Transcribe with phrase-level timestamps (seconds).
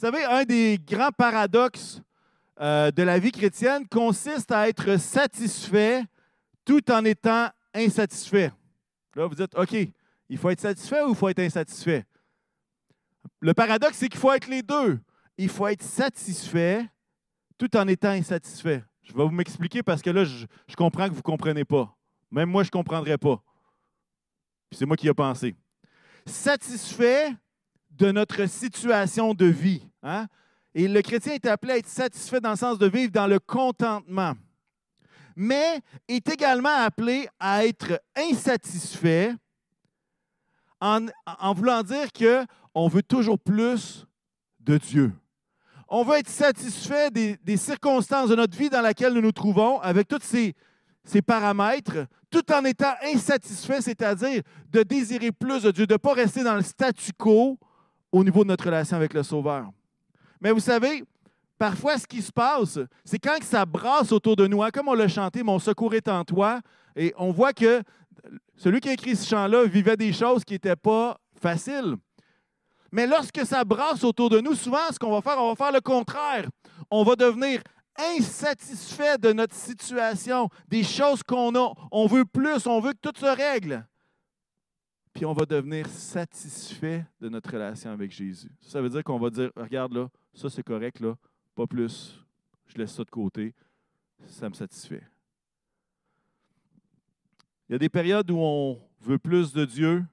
[0.00, 2.00] Vous savez, un des grands paradoxes
[2.58, 6.04] euh, de la vie chrétienne consiste à être satisfait
[6.64, 8.50] tout en étant insatisfait.
[9.14, 9.76] Là, vous dites, OK,
[10.30, 12.06] il faut être satisfait ou il faut être insatisfait?
[13.40, 14.98] Le paradoxe, c'est qu'il faut être les deux.
[15.36, 16.88] Il faut être satisfait
[17.58, 18.82] tout en étant insatisfait.
[19.02, 20.46] Je vais vous m'expliquer parce que là, je,
[20.78, 21.94] comprends que vous ne comprenez pas.
[22.30, 23.42] Même moi, je ne comprendrais pas.
[24.72, 25.54] C'est moi qui ai pensé.
[26.24, 27.34] Satisfait
[28.00, 29.86] de notre situation de vie.
[30.02, 30.26] Hein?
[30.74, 33.38] Et le chrétien est appelé à être satisfait dans le sens de vivre dans le
[33.38, 34.32] contentement.
[35.36, 39.34] Mais est également appelé à être insatisfait
[40.80, 41.08] en,
[41.54, 44.06] voulant dire qu'on veut toujours plus
[44.60, 45.12] de Dieu.
[45.86, 49.78] On veut être satisfait des, des, circonstances de notre vie dans laquelle nous nous trouvons,
[49.80, 50.54] avec tous ces,
[51.04, 56.14] ces paramètres, tout en étant insatisfait, c'est-à-dire de désirer plus de Dieu, de ne pas
[56.14, 57.58] rester dans le statu quo
[58.12, 59.70] au niveau de notre relation avec le Sauveur.
[60.40, 61.04] Mais vous savez,
[61.58, 64.94] parfois, ce qui se passe, c'est quand ça brasse autour de nous, hein, comme on
[64.94, 66.60] l'a chanté, Mon secours est en toi,
[66.96, 67.82] et on voit que
[68.56, 71.96] celui qui a écrit ce chant-là vivait des choses qui n'étaient pas faciles.
[72.92, 75.72] Mais lorsque ça brasse autour de nous, souvent, ce qu'on va faire, on va faire
[75.72, 76.48] le contraire.
[76.90, 77.62] On va devenir
[78.16, 81.72] insatisfait de notre situation, des choses qu'on a.
[81.90, 83.86] On veut plus, on veut que tout se règle.
[85.12, 88.50] Puis on va devenir satisfait de notre relation avec Jésus.
[88.60, 91.14] Ça veut dire qu'on va dire, regarde là, ça c'est correct, là,
[91.54, 92.18] pas plus.
[92.66, 93.54] Je laisse ça de côté.
[94.26, 95.02] Ça me satisfait.
[97.68, 100.04] Il y a des périodes où on veut plus de Dieu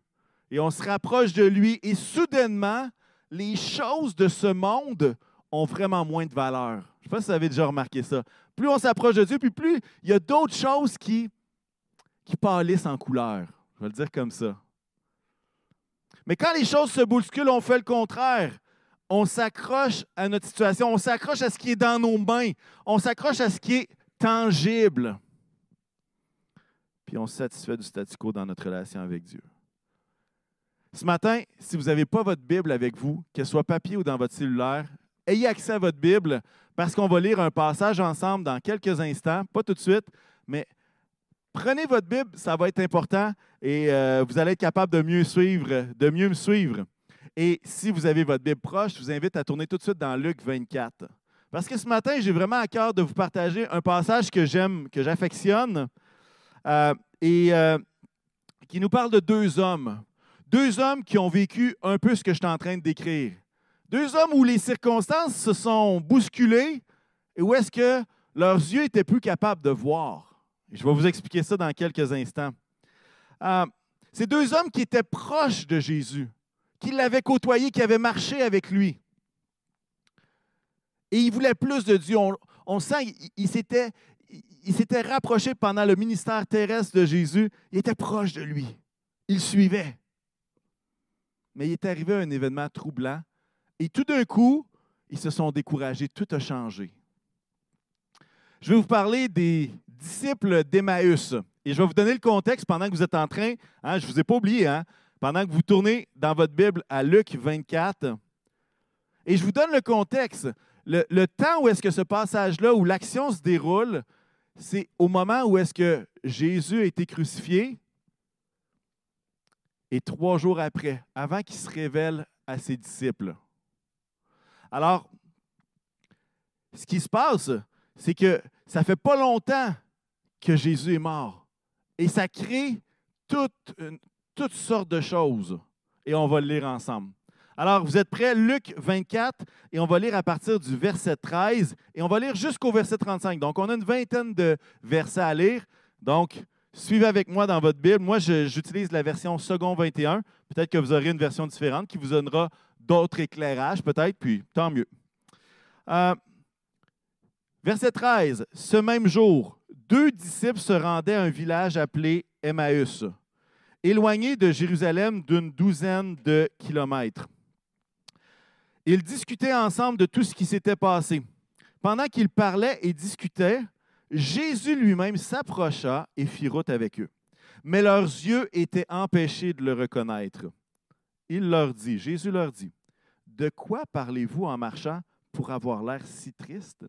[0.49, 2.89] et on se rapproche de lui et soudainement,
[3.29, 5.15] les choses de ce monde
[5.51, 6.83] ont vraiment moins de valeur.
[7.01, 8.23] Je ne sais pas si vous avez déjà remarqué ça.
[8.55, 11.29] Plus on s'approche de Dieu, puis plus il y a d'autres choses qui,
[12.25, 13.47] qui pâlissent en couleur.
[13.75, 14.57] Je vais le dire comme ça.
[16.27, 18.59] Mais quand les choses se bousculent, on fait le contraire.
[19.09, 22.51] On s'accroche à notre situation, on s'accroche à ce qui est dans nos mains,
[22.85, 25.17] on s'accroche à ce qui est tangible.
[27.05, 29.41] Puis on se satisfait du statu quo dans notre relation avec Dieu.
[30.91, 34.17] Ce matin, si vous n'avez pas votre Bible avec vous, qu'elle soit papier ou dans
[34.17, 34.89] votre cellulaire,
[35.25, 36.41] ayez accès à votre Bible
[36.75, 40.05] parce qu'on va lire un passage ensemble dans quelques instants, pas tout de suite,
[40.45, 40.67] mais
[41.57, 45.23] prenez votre Bible, ça va être important et euh, vous allez être capable de mieux
[45.23, 46.85] suivre, de mieux me suivre.
[47.35, 49.97] Et si vous avez votre Bible proche, je vous invite à tourner tout de suite
[49.97, 51.07] dans Luc 24.
[51.49, 54.87] Parce que ce matin, j'ai vraiment à cœur de vous partager un passage que j'aime,
[54.89, 55.87] que j'affectionne,
[56.67, 57.79] euh, et euh,
[58.67, 60.03] qui nous parle de deux hommes.
[60.47, 63.33] Deux hommes qui ont vécu un peu ce que je suis en train de décrire.
[63.89, 66.83] Deux hommes où les circonstances se sont bousculées
[67.35, 68.03] et où est-ce que
[68.35, 70.26] leurs yeux étaient plus capables de voir.
[70.71, 72.51] Je vais vous expliquer ça dans quelques instants.
[73.41, 73.65] Euh,
[74.11, 76.27] ces deux hommes qui étaient proches de Jésus,
[76.79, 78.99] qui l'avaient côtoyé, qui avaient marché avec lui.
[81.11, 82.17] Et ils voulaient plus de Dieu.
[82.65, 87.49] On, sent qu'ils s'étaient rapprochés pendant le ministère terrestre de Jésus.
[87.71, 88.65] Il était proche de lui.
[89.27, 89.97] Il suivait.
[91.55, 93.21] Mais il est arrivé un événement troublant
[93.79, 94.67] et tout d'un coup,
[95.09, 96.93] ils se sont découragés, tout a changé.
[98.59, 101.35] Je vais vous parler des disciples d'Emmaüs.
[101.63, 103.53] Et je vais vous donner le contexte pendant que vous êtes en train,
[103.83, 104.83] hein, je ne vous ai pas oublié, hein,
[105.19, 108.17] pendant que vous tournez dans votre Bible à Luc 24.
[109.25, 110.47] Et je vous donne le contexte.
[110.85, 114.03] Le, le temps où est-ce que ce passage-là, où l'action se déroule,
[114.55, 117.77] c'est au moment où est-ce que Jésus a été crucifié
[119.91, 123.35] et trois jours après, avant qu'il se révèle à ses disciples.
[124.71, 125.09] Alors,
[126.73, 127.51] ce qui se passe,
[127.97, 129.73] c'est que ça fait pas longtemps
[130.39, 131.47] que Jésus est mort.
[131.97, 132.79] Et ça crée
[133.27, 135.59] toutes, sortes de choses.
[136.05, 137.11] Et on va le lire ensemble.
[137.59, 138.35] Alors, vous êtes prêts?
[138.35, 142.35] Luc 24, et on va lire à partir du verset 13, et on va lire
[142.35, 143.39] jusqu'au verset 35.
[143.39, 145.65] Donc, on a une vingtaine de versets à lire.
[145.99, 146.39] Donc,
[146.71, 147.99] suivez avec moi dans votre Bible.
[147.99, 150.21] Moi, j'utilise la version second 21.
[150.53, 154.69] Peut-être que vous aurez une version différente qui vous donnera d'autres éclairages peut-être, puis tant
[154.69, 154.87] mieux.
[155.89, 156.13] Euh,
[157.67, 158.45] verset 13.
[158.53, 159.59] Ce même jour,
[159.89, 163.03] deux disciples se rendaient à un village appelé Emmaüs,
[163.83, 167.27] éloigné de Jérusalem d'une douzaine de kilomètres.
[168.85, 171.21] Ils discutaient ensemble de tout ce qui s'était passé.
[171.81, 173.59] Pendant qu'ils parlaient et discutaient,
[174.09, 177.09] Jésus lui-même s'approcha et fit route avec eux.
[177.65, 180.45] Mais leurs yeux étaient empêchés de le reconnaître.
[181.27, 182.71] Il leur dit, Jésus leur dit,
[183.25, 185.01] de quoi parlez-vous en marchant
[185.33, 186.85] pour avoir l'air si triste?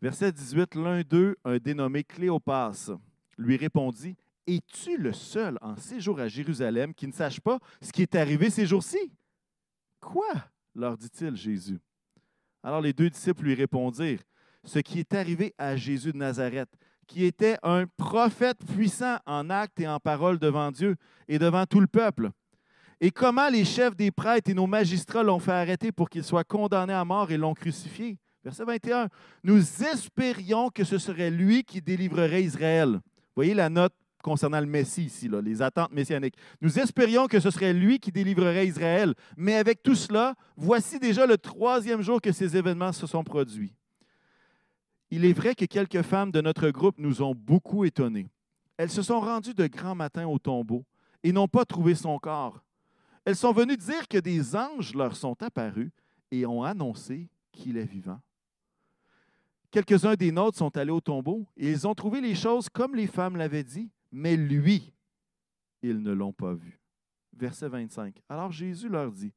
[0.00, 2.90] Verset 18, l'un d'eux, un dénommé Cléopas,
[3.36, 4.16] lui répondit,
[4.46, 8.48] Es-tu le seul en séjour à Jérusalem qui ne sache pas ce qui est arrivé
[8.48, 9.12] ces jours-ci?
[10.00, 10.32] Quoi?
[10.78, 11.80] leur dit-il Jésus.
[12.62, 14.22] Alors les deux disciples lui répondirent,
[14.64, 16.68] ce qui est arrivé à Jésus de Nazareth,
[17.06, 20.96] qui était un prophète puissant en actes et en paroles devant Dieu
[21.26, 22.30] et devant tout le peuple.
[23.00, 26.44] Et comment les chefs des prêtres et nos magistrats l'ont fait arrêter pour qu'il soit
[26.44, 28.18] condamné à mort et l'ont crucifié?
[28.48, 29.08] Verset 21.
[29.44, 32.98] Nous espérions que ce serait lui qui délivrerait Israël.
[33.36, 33.92] Voyez la note
[34.22, 36.36] concernant le Messie ici, les attentes messianiques.
[36.62, 39.14] Nous espérions que ce serait lui qui délivrerait Israël.
[39.36, 43.74] Mais avec tout cela, voici déjà le troisième jour que ces événements se sont produits.
[45.10, 48.30] Il est vrai que quelques femmes de notre groupe nous ont beaucoup étonnés.
[48.78, 50.86] Elles se sont rendues de grand matin au tombeau
[51.22, 52.64] et n'ont pas trouvé son corps.
[53.26, 55.90] Elles sont venues dire que des anges leur sont apparus
[56.30, 58.20] et ont annoncé qu'il est vivant.
[59.70, 63.06] Quelques-uns des nôtres sont allés au tombeau et ils ont trouvé les choses comme les
[63.06, 64.94] femmes l'avaient dit, mais lui,
[65.82, 66.80] ils ne l'ont pas vu.
[67.36, 68.20] Verset 25.
[68.28, 69.32] Alors Jésus leur dit,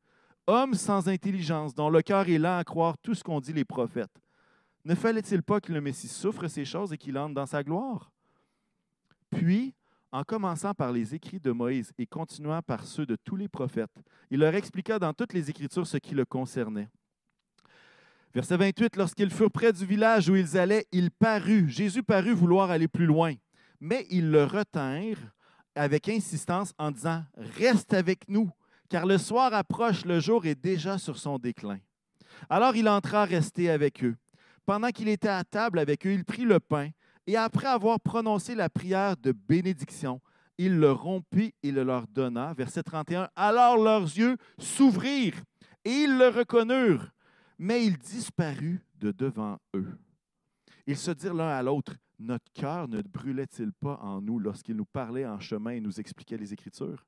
[0.47, 3.65] Hommes sans intelligence, dont le cœur est lent à croire tout ce qu'ont dit les
[3.65, 4.21] prophètes,
[4.83, 8.11] ne fallait-il pas que le Messie souffre ces choses et qu'il entre dans sa gloire?
[9.29, 9.75] Puis,
[10.11, 14.01] en commençant par les écrits de Moïse et continuant par ceux de tous les prophètes,
[14.29, 16.89] il leur expliqua dans toutes les Écritures ce qui le concernait.
[18.33, 22.71] Verset 28, lorsqu'ils furent près du village où ils allaient, il parut, Jésus parut vouloir
[22.71, 23.33] aller plus loin,
[23.81, 25.31] mais ils le retinrent
[25.75, 27.23] avec insistance en disant,
[27.57, 28.49] Reste avec nous,
[28.89, 31.79] car le soir approche, le jour est déjà sur son déclin.
[32.49, 34.15] Alors il entra rester avec eux.
[34.65, 36.89] Pendant qu'il était à table avec eux, il prit le pain
[37.27, 40.21] et après avoir prononcé la prière de bénédiction,
[40.57, 42.53] il le rompit et le leur donna.
[42.53, 43.29] Verset 31.
[43.35, 45.41] Alors leurs yeux s'ouvrirent
[45.83, 47.09] et ils le reconnurent,
[47.61, 49.95] mais il disparut de devant eux.
[50.87, 54.85] Ils se dirent l'un à l'autre, Notre cœur ne brûlait-il pas en nous lorsqu'il nous
[54.85, 57.05] parlait en chemin et nous expliquait les Écritures?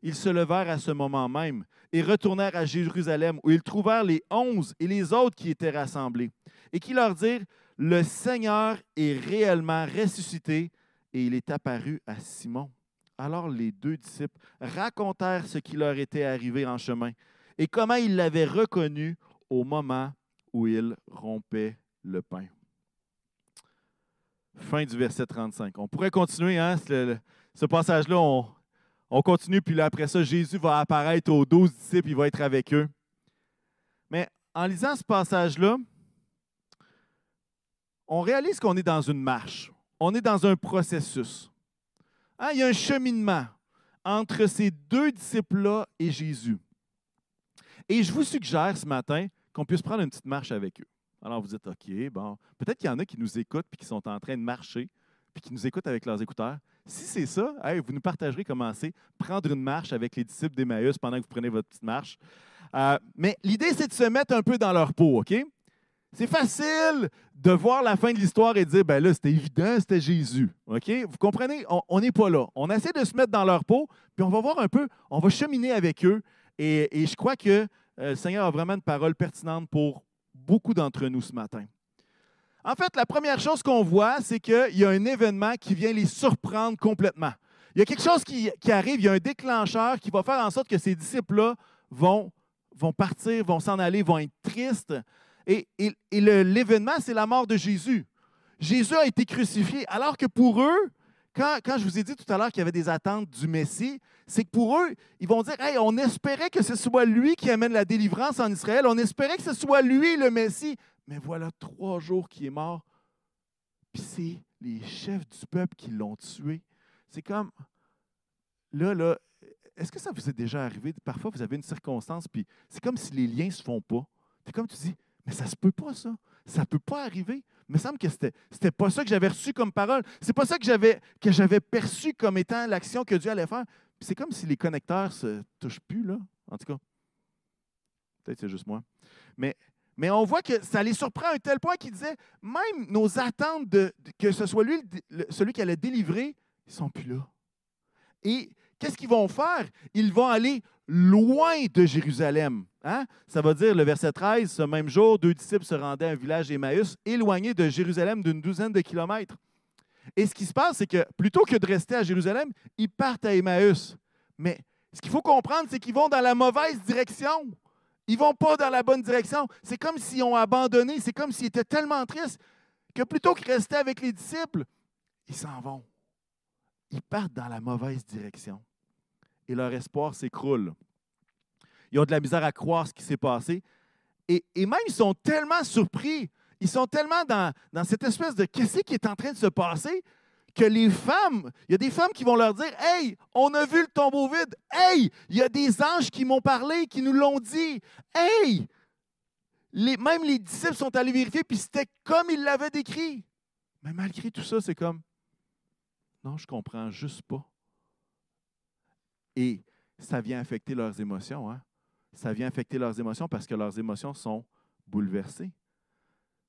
[0.00, 4.22] Ils se levèrent à ce moment même et retournèrent à Jérusalem, où ils trouvèrent les
[4.30, 6.30] onze et les autres qui étaient rassemblés,
[6.72, 7.44] et qui leur dirent,
[7.76, 10.70] Le Seigneur est réellement ressuscité,
[11.12, 12.70] et il est apparu à Simon.
[13.18, 17.10] Alors les deux disciples racontèrent ce qui leur était arrivé en chemin,
[17.58, 19.16] et comment ils l'avaient reconnu
[19.50, 20.12] au moment
[20.52, 22.46] où ils rompaient le pain.
[24.56, 25.76] Fin du verset 35.
[25.78, 26.76] On pourrait continuer, hein?
[26.76, 28.46] Ce, passage-là, on,
[29.10, 32.40] on continue, puis là, après ça, Jésus va apparaître aux douze disciples, il va être
[32.40, 32.88] avec eux.
[34.10, 35.76] Mais en lisant ce passage-là,
[38.06, 41.50] on réalise qu'on est dans une marche, on est dans un processus.
[42.38, 43.46] Hein, il y a un cheminement
[44.04, 46.58] entre ces deux disciples-là et Jésus.
[47.88, 50.86] Et je vous suggère ce matin qu'on puisse prendre une petite marche avec eux.
[51.22, 53.86] Alors vous dites, OK, bon, peut-être qu'il y en a qui nous écoutent puis qui
[53.86, 54.88] sont en train de marcher,
[55.32, 56.58] puis qui nous écoutent avec leurs écouteurs.
[56.86, 57.54] Si c'est ça,
[57.86, 61.28] vous nous partagerez comment c'est prendre une marche avec les disciples d'Emmaüs pendant que vous
[61.28, 62.18] prenez votre petite marche.
[62.74, 65.34] Euh, mais l'idée, c'est de se mettre un peu dans leur peau, OK?
[66.12, 69.76] C'est facile de voir la fin de l'histoire et de dire, ben là, c'était évident,
[69.78, 70.50] c'était Jésus.
[70.66, 70.90] OK?
[71.08, 71.64] Vous comprenez?
[71.88, 72.46] On n'est pas là.
[72.54, 75.18] On essaie de se mettre dans leur peau, puis on va voir un peu, on
[75.18, 76.22] va cheminer avec eux.
[76.58, 77.66] Et, je crois que
[77.98, 80.02] euh, le Seigneur a vraiment une parole pertinente pour
[80.34, 81.64] beaucoup d'entre nous ce matin.
[82.64, 85.92] En fait, la première chose qu'on voit, c'est qu'il y a un événement qui vient
[85.92, 87.32] les surprendre complètement.
[87.74, 90.44] Il y a quelque chose qui, arrive, il y a un déclencheur qui va faire
[90.44, 91.56] en sorte que ces disciples-là
[91.90, 92.30] vont,
[92.74, 94.94] vont partir, vont s'en aller, vont être tristes.
[95.46, 95.66] Et,
[96.10, 98.06] l'événement, c'est la mort de Jésus.
[98.60, 100.90] Jésus a été crucifié, alors que pour eux,
[101.34, 103.48] quand, quand, je vous ai dit tout à l'heure qu'il y avait des attentes du
[103.48, 107.36] Messie, c'est que pour eux, ils vont dire Hey, on espérait que ce soit lui
[107.36, 110.76] qui amène la délivrance en Israël, on espérait que ce soit lui le Messie
[111.06, 112.84] mais voilà trois jours qu'il est mort.
[113.92, 116.62] Puis c'est les chefs du peuple qui l'ont tué.
[117.10, 117.50] C'est comme,
[118.72, 119.18] là, là,
[119.76, 120.92] est-ce que ça vous est déjà arrivé?
[121.04, 124.06] Parfois, vous avez une circonstance, puis c'est comme si les liens ne se font pas.
[124.44, 124.94] C'est comme tu dis,
[125.26, 126.14] mais ça se peut pas, ça.
[126.46, 127.42] Ça peut pas arriver.
[127.68, 130.02] Il me semble que c'était, c'était pas ça que j'avais reçu comme parole.
[130.20, 133.64] C'est pas ça que j'avais perçu comme étant l'action que Dieu allait faire.
[134.04, 136.18] C'est comme si les connecteurs se touchent plus, là.
[136.50, 136.78] En tout cas,
[138.22, 138.82] peut-être c'est juste moi.
[139.36, 139.56] Mais
[139.96, 143.18] mais on voit que ça les surprend à un tel point qu'ils disaient, même nos
[143.18, 143.68] attentes
[144.18, 144.82] que ce soit lui,
[145.30, 147.26] celui qui allait délivrer, ils ne sont plus là.
[148.22, 149.68] Et qu'est-ce qu'ils vont faire?
[149.94, 152.64] Ils vont aller loin de Jérusalem.
[152.82, 153.06] Hein?
[153.26, 156.16] Ça va dire, le verset 13, ce même jour, deux disciples se rendaient à un
[156.16, 159.36] village d'Emmaüs, éloigné de Jérusalem d'une douzaine de kilomètres.
[160.16, 163.24] Et ce qui se passe, c'est que plutôt que de rester à Jérusalem, ils partent
[163.24, 163.96] à Emmaüs.
[164.38, 164.58] Mais
[164.92, 167.50] ce qu'il faut comprendre, c'est qu'ils vont dans la mauvaise direction.
[168.06, 169.48] Ils ne vont pas dans la bonne direction.
[169.62, 172.38] C'est comme s'ils ont abandonné, c'est comme s'ils étaient tellement tristes
[172.94, 174.64] que plutôt que rester avec les disciples,
[175.26, 175.82] ils s'en vont.
[176.90, 178.62] Ils partent dans la mauvaise direction.
[179.48, 180.72] Et leur espoir s'écroule.
[181.90, 183.62] ils ont de la misère à croire ce qui s'est passé.
[184.28, 186.30] Et, et, même, ils sont tellement surpris,
[186.60, 190.02] ils sont tellement dans, cette espèce de qu'est-ce qui est en train de se passer
[190.54, 193.66] que les femmes, il y a des femmes qui vont leur dire Hey, on a
[193.66, 194.54] vu le tombeau vide.
[194.70, 197.80] Hey, il y a des anges qui m'ont parlé, qui nous l'ont dit.
[198.14, 198.66] Hey,
[199.72, 203.24] même les disciples sont allés vérifier, puis c'était comme ils l'avaient décrit.
[203.82, 205.00] Mais malgré tout ça, c'est comme
[206.22, 207.44] Non, je comprends juste pas.
[209.36, 209.60] Et
[209.98, 211.50] ça vient affecter leurs émotions.
[211.50, 211.60] Hein?
[212.12, 214.44] Ça vient affecter leurs émotions parce que leurs émotions sont
[214.86, 215.50] bouleversées.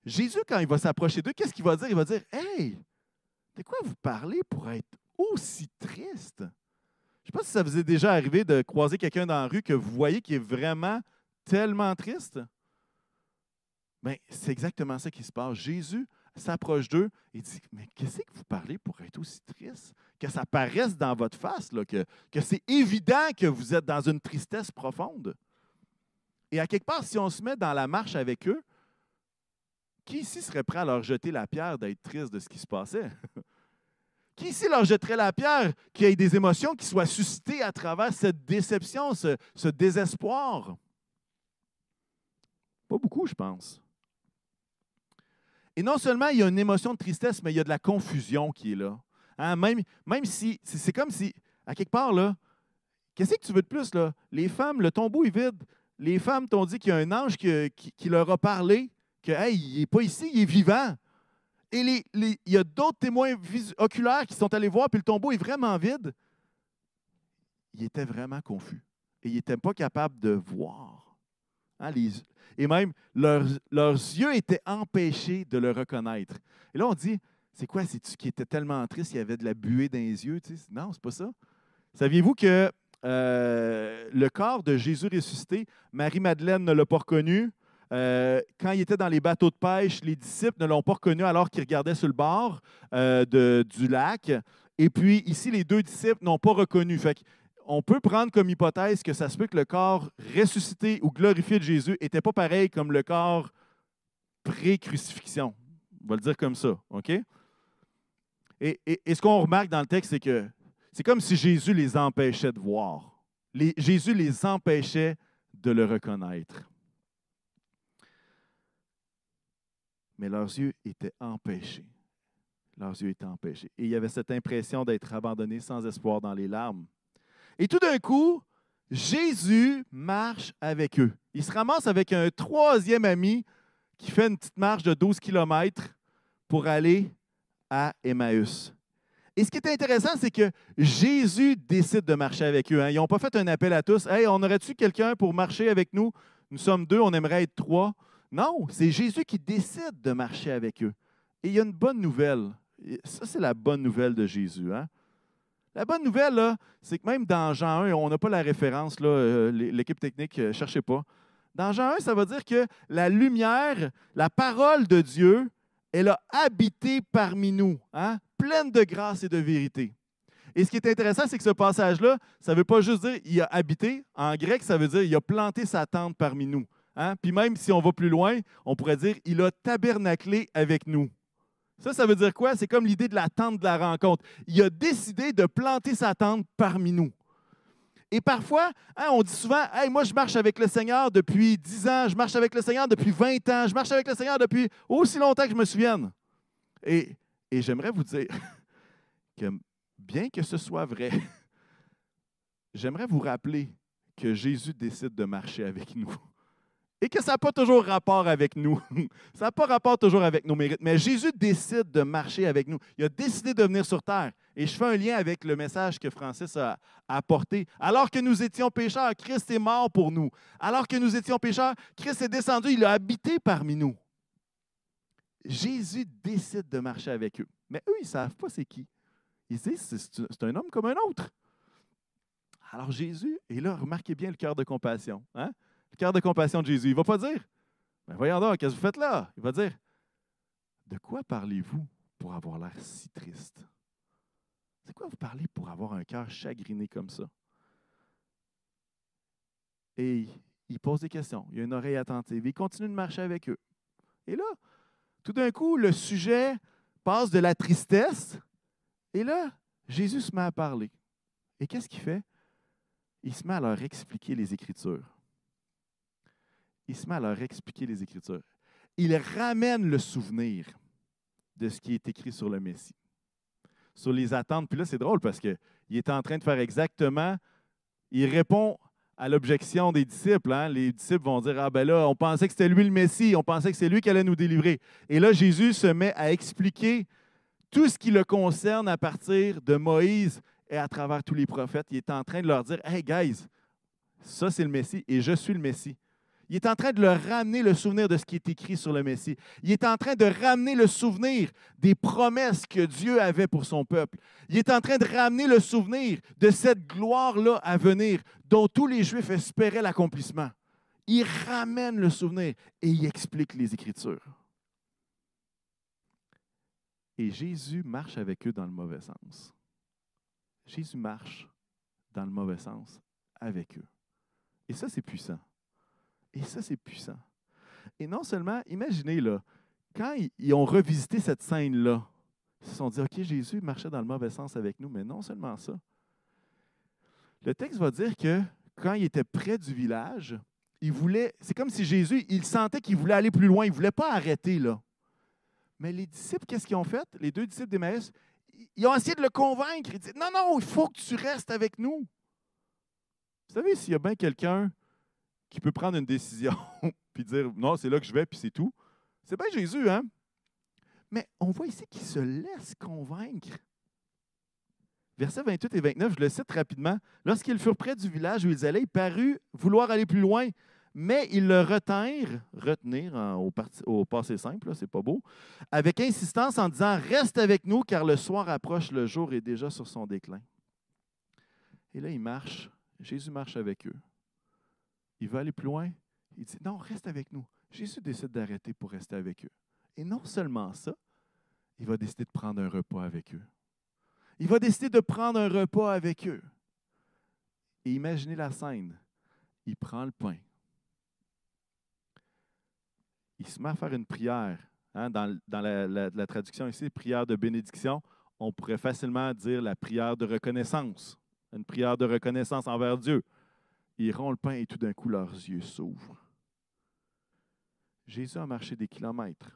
[0.06, 1.88] Jésus, quand il va s'approcher d'eux, qu'est-ce qu'il va dire?
[1.90, 2.78] Il va dire Hey,
[3.56, 6.40] de quoi vous parlez pour être aussi triste?
[6.40, 9.48] Je ne sais pas si ça vous est déjà arrivé de croiser quelqu'un dans la
[9.48, 11.02] rue que vous voyez qui est vraiment
[11.44, 12.40] tellement triste.
[14.04, 15.56] Bien, c'est exactement ça qui se passe.
[15.58, 19.96] Jésus s'approche d'eux et dit Mais qu'est-ce que vous parlez pour être aussi triste?
[20.20, 24.02] Que ça paraisse dans votre face, là, que, que c'est évident que vous êtes dans
[24.02, 25.34] une tristesse profonde.
[26.52, 28.62] Et à quelque part, si on se met dans la marche avec eux,
[30.06, 32.68] qui ici serait prêt à leur jeter la pierre d'être triste de ce qui se
[32.68, 33.10] passait?
[34.36, 37.72] Qui ici leur jetterait la pierre qu'il y ait des émotions qui soient suscitées à
[37.72, 40.76] travers cette déception, ce, désespoir?
[42.90, 43.82] Pas beaucoup, je pense.
[45.74, 47.70] Et non seulement il y a une émotion de tristesse, mais il y a de
[47.70, 49.00] la confusion qui est là.
[49.38, 51.34] Hein, même, si, c'est comme si,
[51.66, 52.36] à quelque part, là,
[53.16, 53.92] qu'est-ce que tu veux de plus?
[54.34, 55.64] Les femmes, le tombeau est vide.
[55.98, 58.92] Les femmes t'ont dit qu'il y a un ange qui leur a parlé
[59.26, 60.96] que, hey, il n'est pas ici, il est vivant.
[61.72, 63.34] Et il y a d'autres témoins
[63.78, 66.14] oculaires qui sont allés voir, puis le tombeau est vraiment vide.
[67.74, 68.82] Il était vraiment confus.
[69.24, 71.18] Et il n'était pas capable de voir.
[71.80, 71.92] Hein,
[72.58, 76.36] et même, leurs, leurs, yeux étaient empêchés de le reconnaître.
[76.74, 77.20] Et là, on dit,
[77.52, 77.86] c'est quoi?
[77.86, 80.40] C'est-tu qui était tellement triste, il y avait de la buée dans les yeux?
[80.40, 80.68] Tu sais?
[80.72, 81.30] Non, c'est pas ça.
[81.94, 82.72] Saviez-vous que
[83.04, 87.52] euh, le corps de Jésus ressuscité, Marie-Madeleine ne l'a pas reconnu,
[87.92, 91.24] euh, quand il était dans les bateaux de pêche, les disciples ne l'ont pas reconnu
[91.24, 92.62] alors qu'ils regardaient sur le bord
[92.94, 94.32] euh, du lac.
[94.78, 97.00] Et puis ici, les deux disciples n'ont pas reconnu.
[97.68, 101.60] On peut prendre comme hypothèse que ça se peut que le corps ressuscité ou glorifié
[101.60, 103.50] de Jésus n'était pas pareil comme le corps
[104.44, 105.54] pré-crucifixion.
[106.04, 107.12] On va le dire comme ça, OK?
[108.62, 110.48] Et, ce qu'on remarque dans le texte, c'est que
[110.92, 113.22] c'est comme si Jésus les empêchait de voir.
[113.78, 115.16] Jésus les empêchait
[115.54, 116.64] de le reconnaître.
[120.18, 121.86] Mais leurs yeux étaient empêchés.
[122.78, 123.72] Leurs yeux étaient empêchés.
[123.78, 126.86] Et il y avait cette impression d'être abandonnés sans espoir dans les larmes.
[127.58, 128.42] Et tout d'un coup,
[128.92, 131.14] Jésus marche avec eux.
[131.34, 133.46] Il se ramasse avec un troisième ami
[133.98, 135.96] qui fait une petite marche de 12 km
[136.48, 137.12] pour aller
[137.70, 138.74] à Emmaüs.
[139.38, 142.82] Et ce qui est intéressant, c'est que Jésus décide de marcher avec eux.
[142.82, 142.90] Hein.
[142.90, 144.06] Ils n'ont pas fait un appel à tous.
[144.08, 146.12] Hey, on aurait-tu quelqu'un pour marcher avec nous?
[146.50, 147.94] Nous sommes deux, on aimerait être trois.
[148.32, 150.94] Non, c'est Jésus qui décide de marcher avec eux.
[151.44, 152.52] Et il y a une bonne nouvelle.
[153.04, 154.74] Ça, c'est la bonne nouvelle de Jésus.
[154.74, 154.88] Hein?
[155.74, 159.52] La bonne nouvelle, c'est que même dans Jean 1, on n'a pas la référence, euh,
[159.52, 161.04] l'équipe technique, ne euh, cherchez pas.
[161.54, 165.50] Dans Jean 1, ça veut dire que la lumière, la parole de Dieu,
[165.92, 168.20] elle a habité parmi nous, hein?
[168.38, 169.94] pleine de grâce et de vérité.
[170.56, 173.20] Et ce qui est intéressant, c'est que ce passage-là, ça ne veut pas juste dire
[173.26, 174.04] il a habité.
[174.16, 176.66] En grec, ça veut dire il a planté sa tente parmi nous.
[176.96, 177.16] Hein?
[177.22, 181.10] Puis même si on va plus loin, on pourrait dire il a tabernaclé avec nous.
[181.80, 182.56] Ça, ça veut dire quoi?
[182.56, 184.24] C'est comme l'idée de la tente de la rencontre.
[184.48, 187.12] Il a décidé de planter sa tente parmi nous.
[188.12, 191.88] Et parfois, hein, on dit souvent hey, Moi, je marche avec le Seigneur depuis 10
[191.88, 194.70] ans, je marche avec le Seigneur depuis 20 ans, je marche avec le Seigneur depuis
[194.88, 196.12] aussi longtemps que je me souvienne.
[196.86, 197.18] Et,
[197.52, 198.28] et j'aimerais vous dire
[199.38, 199.52] que,
[199.98, 201.10] bien que ce soit vrai,
[202.74, 203.70] j'aimerais vous rappeler
[204.16, 206.16] que Jésus décide de marcher avec nous
[207.02, 208.82] et que ça n'a pas toujours rapport avec nous.
[209.34, 210.82] ça n'a pas rapport toujours avec nos mérites.
[210.82, 212.78] Mais Jésus décide de marcher avec nous.
[212.98, 214.32] Il a décidé de venir sur terre.
[214.56, 217.68] Et je fais un lien avec le message que Francis a apporté.
[217.80, 220.30] Alors que nous étions pécheurs, Christ est mort pour nous.
[220.60, 223.96] Alors que nous étions pécheurs, Christ est descendu, il a habité parmi nous.
[225.44, 227.48] Jésus décide de marcher avec eux.
[227.70, 228.88] Mais eux, ils ne savent pas c'est qui.
[229.50, 231.30] Ils disent, c'est un homme comme un autre.
[232.72, 235.24] Alors Jésus, et là, remarquez bien le cœur de compassion.
[235.36, 235.52] Hein?
[235.96, 236.90] Cœur de compassion de Jésus.
[236.90, 237.44] Il ne va pas dire,
[238.08, 239.32] ben voyons donc, qu'est-ce que vous faites là?
[239.38, 239.72] Il va dire,
[240.88, 241.86] de quoi parlez-vous
[242.18, 243.60] pour avoir l'air si triste?
[244.84, 247.28] C'est quoi vous parlez pour avoir un cœur chagriné comme ça?
[249.98, 250.28] Et
[250.70, 251.48] il pose des questions.
[251.52, 252.46] Il a une oreille attentive.
[252.46, 253.58] Il continue de marcher avec eux.
[254.28, 254.44] Et là,
[255.24, 256.56] tout d'un coup, le sujet
[257.04, 258.38] passe de la tristesse.
[259.14, 259.52] Et là,
[259.88, 260.92] Jésus se met à parler.
[261.60, 262.24] Et qu'est-ce qu'il fait?
[263.24, 265.15] Il se met à leur expliquer les Écritures.
[266.88, 268.42] Il se met à leur expliquer les Écritures.
[268.98, 270.66] Il ramène le souvenir
[271.58, 272.96] de ce qui est écrit sur le Messie,
[273.94, 274.70] sur les attentes.
[274.70, 275.58] Puis là, c'est drôle parce qu'il
[275.92, 277.38] est en train de faire exactement,
[278.12, 278.78] il répond
[279.18, 280.52] à l'objection des disciples.
[280.52, 280.70] Hein.
[280.70, 283.44] Les disciples vont dire Ah ben là, on pensait que c'était lui le Messie, on
[283.44, 284.80] pensait que c'est lui qui allait nous délivrer.
[285.10, 287.08] Et là, Jésus se met à expliquer
[287.72, 291.88] tout ce qui le concerne à partir de Moïse et à travers tous les prophètes.
[291.92, 293.46] Il est en train de leur dire Hey guys,
[294.22, 295.96] ça c'est le Messie et je suis le Messie.
[296.50, 298.94] Il est en train de leur ramener le souvenir de ce qui est écrit sur
[298.94, 299.36] le Messie.
[299.64, 303.84] Il est en train de ramener le souvenir des promesses que Dieu avait pour son
[303.84, 304.20] peuple.
[304.50, 308.88] Il est en train de ramener le souvenir de cette gloire-là à venir dont tous
[308.88, 310.52] les Juifs espéraient l'accomplissement.
[311.08, 314.26] Il ramène le souvenir et il explique les Écritures.
[317.18, 319.54] Et Jésus marche avec eux dans le mauvais sens.
[320.66, 321.48] Jésus marche
[322.14, 323.00] dans le mauvais sens
[323.40, 323.88] avec eux.
[324.68, 325.40] Et ça, c'est puissant.
[326.36, 327.18] Et ça, c'est puissant.
[327.98, 329.42] Et non seulement, imaginez, là,
[329.96, 332.06] quand ils, ont revisité cette scène-là,
[332.62, 335.22] ils se sont dit, OK, Jésus marchait dans le mauvais sens avec nous, mais non
[335.22, 335.80] seulement ça.
[337.44, 338.42] Le texte va dire que
[338.76, 340.38] quand il était près du village,
[340.82, 343.76] il voulait, c'est comme si Jésus, il sentait qu'il voulait aller plus loin, il ne
[343.76, 344.82] voulait pas arrêter là.
[345.80, 347.08] Mais les disciples, qu'est-ce qu'ils ont fait?
[347.20, 348.12] Les deux disciples d'Emmaüs,
[348.76, 349.92] ils ont essayé de le convaincre.
[349.94, 352.06] Ils disent, non, non, il faut que tu restes avec nous.
[353.48, 354.72] Vous savez, s'il y a bien quelqu'un
[355.56, 356.52] qui peut prendre une décision
[357.14, 358.74] puis dire non, c'est là que je vais, puis c'est tout.
[359.24, 360.04] C'est bien Jésus, hein?
[361.10, 363.58] Mais on voit ici qu'il se laisse convaincre.
[365.18, 366.98] Versets 28 et 29, je le cite rapidement.
[367.24, 370.50] Lorsqu'ils furent près du village où ils allaient, il parut vouloir aller plus loin,
[370.94, 373.50] mais ils le retinrent, retenir au,
[373.86, 375.22] au, passé simple, c'est pas beau,
[375.72, 379.70] avec insistance en disant Reste avec nous, car le soir approche, le jour est déjà
[379.70, 380.42] sur son déclin.
[381.94, 382.70] Et là, il marche.
[383.00, 383.96] Jésus marche avec eux
[385.20, 385.90] il veut aller plus loin.
[386.38, 387.46] Il dit, non, reste avec nous.
[387.72, 389.52] Jésus décide d'arrêter pour rester avec eux.
[389.98, 390.96] Et non seulement ça,
[391.80, 393.42] il va décider de prendre un repas avec eux.
[394.40, 396.44] Il va décider de prendre un repas avec eux.
[397.86, 398.98] Et imaginez la scène.
[399.66, 400.36] Il prend le pain.
[403.40, 404.60] Il se met à faire une prière.
[404.94, 408.02] Hein, dans, la, la traduction ici, prière de bénédiction,
[408.40, 411.18] on pourrait facilement dire la prière de reconnaissance.
[411.54, 413.24] Une prière de reconnaissance envers Dieu.
[413.98, 416.22] Ils le pain et tout d'un coup, leurs yeux s'ouvrent.
[418.08, 419.52] Jésus a marché des kilomètres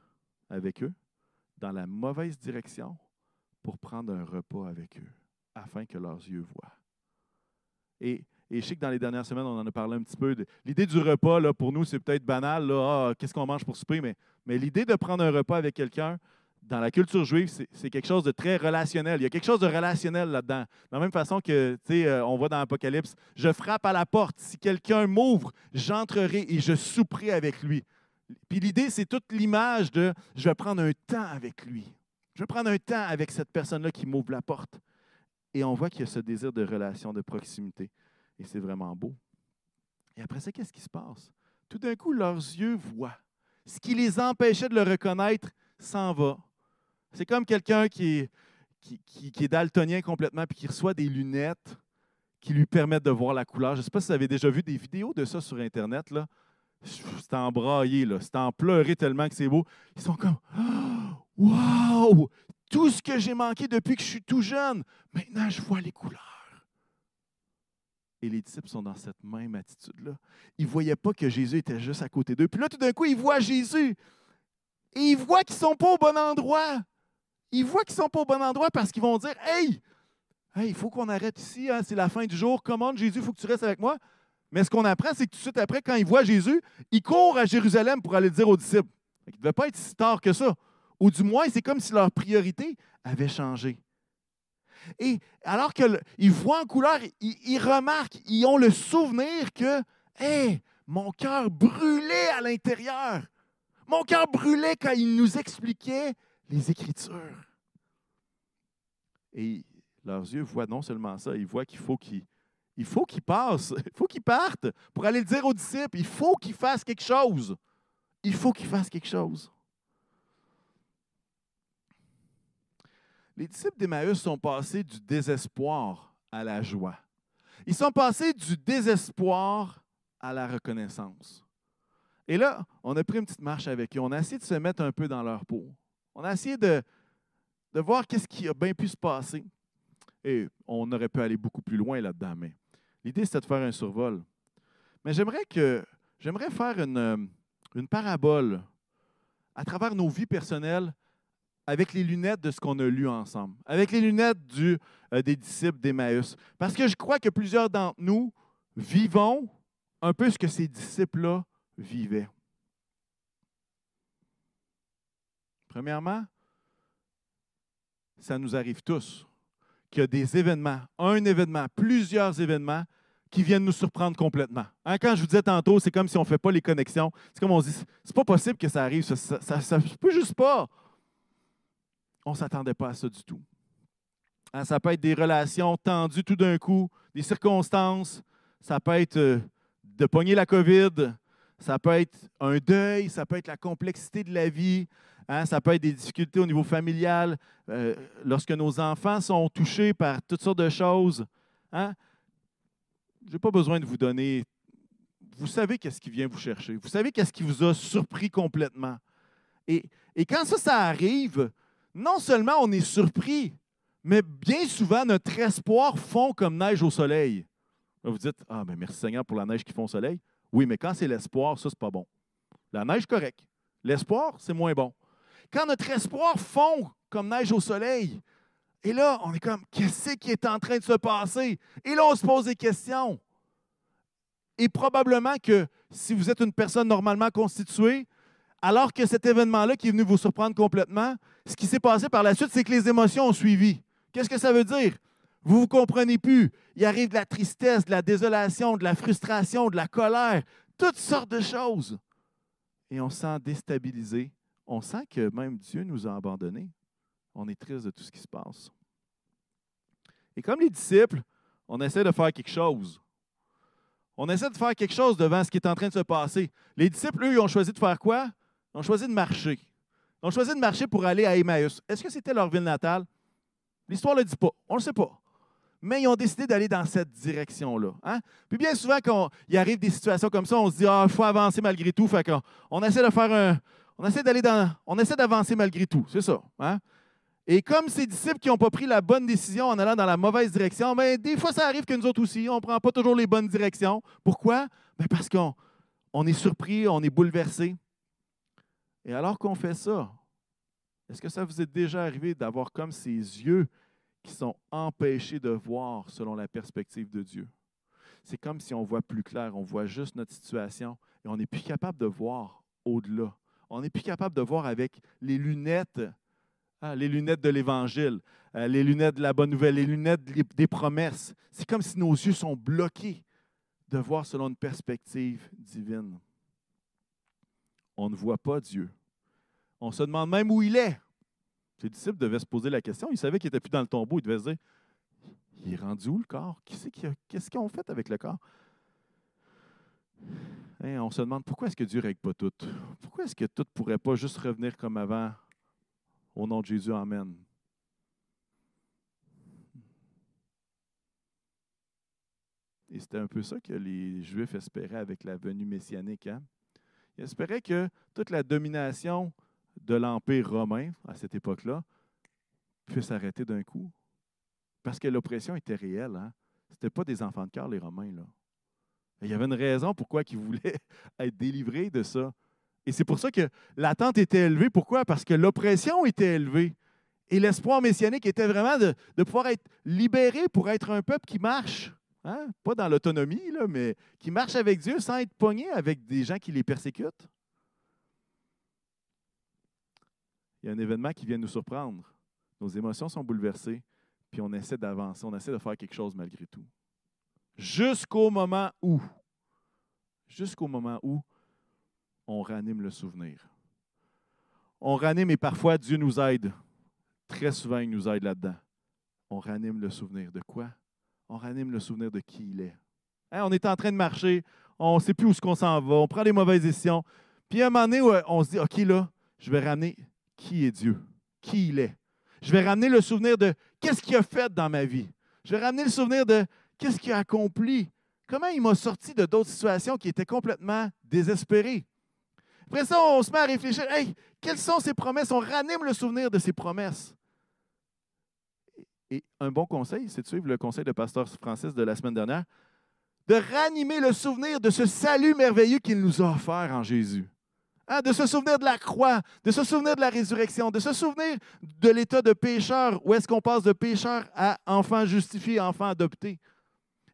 [0.50, 0.94] avec eux
[1.58, 2.98] dans la mauvaise direction
[3.62, 5.12] pour prendre un repas avec eux,
[5.54, 6.74] afin que leurs yeux voient.
[8.00, 10.16] Et, et je sais que dans les dernières semaines, on en a parlé un petit
[10.16, 10.36] peu.
[10.64, 12.72] L'idée du repas, là, pour nous, c'est peut-être banal.
[12.72, 14.00] Ah, qu'est-ce qu'on mange pour souper?
[14.00, 16.18] Mais, mais l'idée de prendre un repas avec quelqu'un,
[16.70, 19.20] dans la culture juive, c'est quelque chose de très relationnel.
[19.20, 20.62] Il y a quelque chose de relationnel là-dedans.
[20.62, 23.92] De la même façon que, tu sais, euh, on voit dans l'Apocalypse, je frappe à
[23.92, 24.36] la porte.
[24.38, 27.84] Si quelqu'un m'ouvre, j'entrerai et je souperai avec lui.
[28.48, 31.92] Puis l'idée, c'est toute l'image de je vais prendre un temps avec lui.
[32.36, 34.80] Je vais prendre un temps avec cette personne-là qui m'ouvre la porte.
[35.56, 37.90] Et on voit qu'il y a ce désir de relation, de proximité.
[38.38, 39.16] Et c'est vraiment beau.
[40.16, 41.32] Et après ça, qu'est-ce qui se passe?
[41.68, 43.18] Tout d'un coup, leurs yeux voient.
[43.66, 46.38] Ce qui les empêchait de le reconnaître s'en va.
[47.14, 48.30] C'est comme quelqu'un qui
[48.90, 51.78] est, daltonien complètement puis qui reçoit des lunettes
[52.40, 53.76] qui lui permettent de voir la couleur.
[53.76, 56.10] Je ne sais pas si vous avez déjà vu des vidéos de ça sur Internet.
[56.12, 56.28] Là.
[56.84, 58.20] C'est embraillé, là.
[58.22, 59.66] c'est en pleurer tellement que c'est beau.
[59.96, 60.38] Ils sont comme
[61.38, 62.30] Waouh!
[62.70, 65.92] Tout ce que j'ai manqué depuis que je suis tout jeune, maintenant je vois les
[65.92, 66.30] couleurs.
[68.22, 70.16] Et les disciples sont dans cette même attitude-là.
[70.58, 72.48] Ils ne voyaient pas que Jésus était juste à côté d'eux.
[72.48, 73.96] Puis là, tout d'un coup, ils voient Jésus.
[74.96, 76.84] Et ils voient qu'ils ne sont pas au bon endroit
[77.52, 79.82] ils voient qu'ils ne sont pas au bon endroit parce qu'ils vont dire Hey,
[80.58, 83.34] il faut qu'on arrête ici, hein, c'est la fin du jour, commande Jésus, il faut
[83.34, 83.98] que tu restes avec moi.
[84.52, 87.02] Mais ce qu'on apprend, c'est que tout de suite après, quand ils voient Jésus, ils
[87.02, 88.90] courent à Jérusalem pour aller le dire aux disciples.
[89.28, 90.56] Il ne devait pas être si tard que ça.
[91.00, 93.78] Ou du moins, c'est comme si leur priorité avait changé.
[94.98, 99.82] Et alors qu'ils voient en couleur, ils, remarquent, ils ont le souvenir que,
[100.20, 103.22] hé, mon cœur brûlait à l'intérieur.
[103.88, 106.14] Mon cœur brûlait quand il nous expliquait
[106.50, 107.46] les Écritures.
[109.34, 109.64] Et
[110.04, 112.26] leurs yeux voient non seulement ça, ils voient qu'il faut qu'ils
[112.80, 115.98] il faut qu'ils passent, il faut qu'ils partent pour aller le dire aux disciples.
[115.98, 117.56] Il faut qu'ils fassent quelque chose.
[118.24, 119.52] Il faut qu'ils fassent quelque chose.
[123.36, 126.98] Les disciples d'Emmaüs sont passés du désespoir à la joie.
[127.66, 129.84] Ils sont passés du désespoir
[130.20, 131.46] à la reconnaissance.
[132.30, 134.00] Et là, on a pris une petite marche avec eux.
[134.00, 135.74] On a essayé de se mettre un peu dans leur peau.
[136.16, 136.82] On a essayé de,
[137.76, 139.46] voir qu'est-ce qui a bien pu se passer.
[140.24, 142.54] Et on aurait pu aller beaucoup plus loin là-dedans, mais
[143.04, 144.24] l'idée, c'était de faire un survol.
[145.06, 147.30] Mais j'aimerais faire une,
[147.90, 148.62] parabole
[149.56, 150.94] à travers nos vies personnelles
[151.66, 154.40] avec les lunettes de ce qu'on a lu ensemble, avec les lunettes
[155.14, 156.36] euh, des disciples d'Emmaüs.
[156.58, 158.34] Parce que je crois que plusieurs d'entre nous
[158.76, 159.48] vivons
[160.02, 161.46] un peu ce que ces disciples-là
[161.78, 162.28] vivaient.
[165.70, 166.26] Premièrement,
[168.20, 169.26] ça nous arrive tous
[169.90, 172.84] qu'il y a des événements, un événement, plusieurs événements
[173.32, 174.66] qui viennent nous surprendre complètement.
[174.84, 177.12] Hein, quand je vous disais tantôt, c'est comme si on ne fait pas les connexions.
[177.34, 180.34] C'est comme on se dit, c'est pas possible que ça arrive, ça ne peut juste
[180.34, 180.68] pas.
[182.26, 183.42] On ne s'attendait pas à ça du tout.
[184.54, 188.24] Hein, ça peut être des relations tendues tout d'un coup, des circonstances.
[188.62, 189.40] Ça peut être euh,
[189.84, 191.14] de pogner la COVID.
[191.60, 193.10] Ça peut être un deuil.
[193.10, 194.88] Ça peut être la complexité de la vie.
[195.28, 197.38] Hein, ça peut être des difficultés au niveau familial.
[197.70, 197.96] Euh,
[198.26, 201.26] lorsque nos enfants sont touchés par toutes sortes de choses.
[201.72, 201.94] Hein?
[203.28, 204.44] Je n'ai pas besoin de vous donner.
[205.38, 206.76] Vous savez qu'est-ce qui vient vous chercher.
[206.78, 208.98] Vous savez qu'est-ce qui vous a surpris complètement.
[209.68, 209.84] Et,
[210.28, 211.52] quand ça, ça arrive,
[211.94, 213.54] non seulement on est surpris,
[214.04, 217.46] mais bien souvent, notre espoir fond comme neige au soleil.
[218.04, 220.20] vous dites, ah, ben merci Seigneur pour la neige qui fond au soleil.
[220.52, 222.06] Oui, mais quand c'est l'espoir, ça, c'est pas bon.
[222.72, 223.40] La neige, correct.
[223.84, 224.94] L'espoir, c'est moins bon.
[225.52, 228.22] Quand notre espoir fond comme neige au soleil,
[228.84, 231.60] et là, on est comme, qu'est-ce qui est en train de se passer?
[231.84, 233.20] Et là, on se pose des questions.
[234.58, 238.06] Et probablement que si vous êtes une personne normalement constituée,
[238.62, 242.24] alors que cet événement-là qui est venu vous surprendre complètement, ce qui s'est passé par
[242.24, 243.82] la suite, c'est que les émotions ont suivi.
[244.12, 244.94] Qu'est-ce que ça veut dire?
[245.50, 246.52] Vous ne vous comprenez plus.
[246.76, 250.44] Il arrive de la tristesse, de la désolation, de la frustration, de la colère,
[250.78, 251.98] toutes sortes de choses.
[252.92, 254.32] Et on se sent déstabilisé.
[254.68, 256.70] On sent que même Dieu nous a abandonnés.
[257.34, 258.70] On est triste de tout ce qui se passe.
[260.36, 261.24] Et comme les disciples,
[261.68, 263.02] on essaie de faire quelque chose.
[264.18, 266.52] On essaie de faire quelque chose devant ce qui est en train de se passer.
[266.78, 268.30] Les disciples, eux, ils ont choisi de faire quoi?
[268.76, 269.58] Ils ont choisi de marcher.
[270.22, 271.82] Ils ont choisi de marcher pour aller à Emmaüs.
[271.90, 273.04] Est-ce que c'était leur ville natale?
[273.88, 274.52] L'histoire ne le dit pas.
[274.68, 275.20] On ne le sait pas.
[275.82, 277.92] Mais ils ont décidé d'aller dans cette direction-là.
[278.04, 278.20] Hein?
[278.50, 281.14] Puis bien souvent, quand il arrive des situations comme ça, on se dit Ah, il
[281.14, 282.08] faut avancer malgré tout.
[282.08, 282.26] Fait
[282.70, 283.58] on essaie de faire un.
[283.98, 284.72] On essaie d'aller dans.
[284.86, 286.06] On essaie d'avancer malgré tout.
[286.10, 286.42] C'est ça.
[286.60, 286.80] Hein?
[287.48, 290.18] Et comme ces disciples qui n'ont pas pris la bonne décision en allant dans la
[290.18, 292.92] mauvaise direction, bien, des fois, ça arrive que nous autres aussi, on ne prend pas
[292.92, 294.04] toujours les bonnes directions.
[294.24, 294.68] Pourquoi?
[294.98, 295.56] Bien, parce qu'on
[296.14, 297.76] on est surpris, on est bouleversé.
[299.06, 300.12] Et alors qu'on fait ça,
[301.10, 303.68] est-ce que ça vous est déjà arrivé d'avoir comme ces yeux
[304.24, 307.48] qui sont empêchés de voir selon la perspective de Dieu?
[308.24, 311.48] C'est comme si on voit plus clair, on voit juste notre situation et on n'est
[311.48, 313.36] plus capable de voir au-delà.
[313.70, 316.02] On n'est plus capable de voir avec les lunettes,
[316.82, 318.20] hein, les lunettes de l'Évangile,
[318.56, 320.24] euh, les lunettes de la bonne nouvelle, les lunettes
[320.56, 321.34] des promesses.
[321.52, 323.24] C'est comme si nos yeux sont bloqués
[323.90, 326.20] de voir selon une perspective divine.
[327.98, 328.90] On ne voit pas Dieu.
[329.82, 331.00] On se demande même où il est.
[331.80, 333.08] Ses disciples devaient se poser la question.
[333.12, 334.20] Ils savaient qu'il n'était plus dans le tombeau.
[334.20, 334.58] Ils devaient se dire
[335.66, 336.62] Il est rendu où le corps?
[336.66, 338.38] Qu'est-ce qu'ils ont fait avec le corps?
[340.84, 342.52] Hein, On se demande pourquoi est-ce que Dieu ne règle pas tout?
[343.02, 345.32] Pourquoi est-ce que tout ne pourrait pas juste revenir comme avant?
[346.36, 347.36] Au nom de Jésus, Amen.
[352.92, 356.28] Et c'était un peu ça que les Juifs espéraient avec la venue messianique.
[356.28, 356.42] Hein?
[357.18, 359.32] Ils espéraient que toute la domination
[359.86, 361.84] de l'Empire romain à cette époque-là
[362.90, 363.92] puisse arrêter d'un coup.
[364.84, 366.16] Parce que l'oppression était réelle.
[366.16, 366.32] Hein?
[366.68, 368.12] Ce n'étaient pas des enfants de cœur, les Romains.
[368.12, 368.24] Là.
[369.22, 370.78] il y avait une raison pourquoi ils voulaient
[371.20, 372.34] être délivrés de ça.
[372.86, 374.70] Et c'est pour ça que l'attente était élevée.
[374.70, 375.06] Pourquoi?
[375.06, 376.76] Parce que l'oppression était élevée.
[377.30, 381.38] Et l'espoir messianique était vraiment de, de, pouvoir être libéré pour être un peuple qui
[381.38, 381.94] marche.
[382.24, 382.48] Hein?
[382.64, 386.52] Pas dans l'autonomie, mais qui marche avec Dieu sans être pogné avec des gens qui
[386.52, 387.30] les persécutent.
[390.62, 392.14] Il y a un événement qui vient nous surprendre.
[392.60, 393.82] Nos émotions sont bouleversées,
[394.32, 396.66] puis on essaie d'avancer, on essaie de faire quelque chose malgré tout.
[397.58, 399.02] Jusqu'au moment où,
[400.28, 401.22] jusqu'au moment où
[402.28, 403.50] on ranime le souvenir.
[404.80, 406.54] On ranime et parfois Dieu nous aide.
[407.28, 408.56] Très souvent, il nous aide là-dedans.
[409.30, 410.70] On ranime le souvenir de quoi?
[411.28, 412.76] On ranime le souvenir de qui il est.
[413.32, 414.44] Hein, on est en train de marcher,
[414.78, 417.04] on ne sait plus où ce qu'on s'en va, on prend les mauvaises décisions.
[417.50, 419.96] Puis à un moment donné, on se dit, OK, là, je vais ramener
[420.40, 421.00] qui est Dieu,
[421.42, 421.96] qui il est.
[422.42, 425.10] Je vais ramener le souvenir de qu'est-ce qu'il a fait dans ma vie.
[425.44, 426.46] Je vais ramener le souvenir de
[426.78, 427.90] qu'est-ce qu'il a accompli.
[428.26, 431.86] Comment il m'a sorti de d'autres situations qui étaient complètement désespérées.
[432.68, 435.32] Après ça, on se met à réfléchir, hey, quelles sont ses promesses?
[435.32, 437.14] On ranime le souvenir de ses promesses.
[439.10, 442.14] Et un bon conseil, c'est de suivre le conseil de pasteur Francis de la semaine
[442.14, 442.44] dernière,
[443.28, 447.28] de ranimer le souvenir de ce salut merveilleux qu'il nous a offert en Jésus.
[447.92, 450.94] Hein, de se souvenir de la croix, de se souvenir de la résurrection, de se
[450.94, 455.86] souvenir de l'état de pécheur, où est-ce qu'on passe de pécheur à enfant justifié, enfant
[455.86, 456.38] adopté.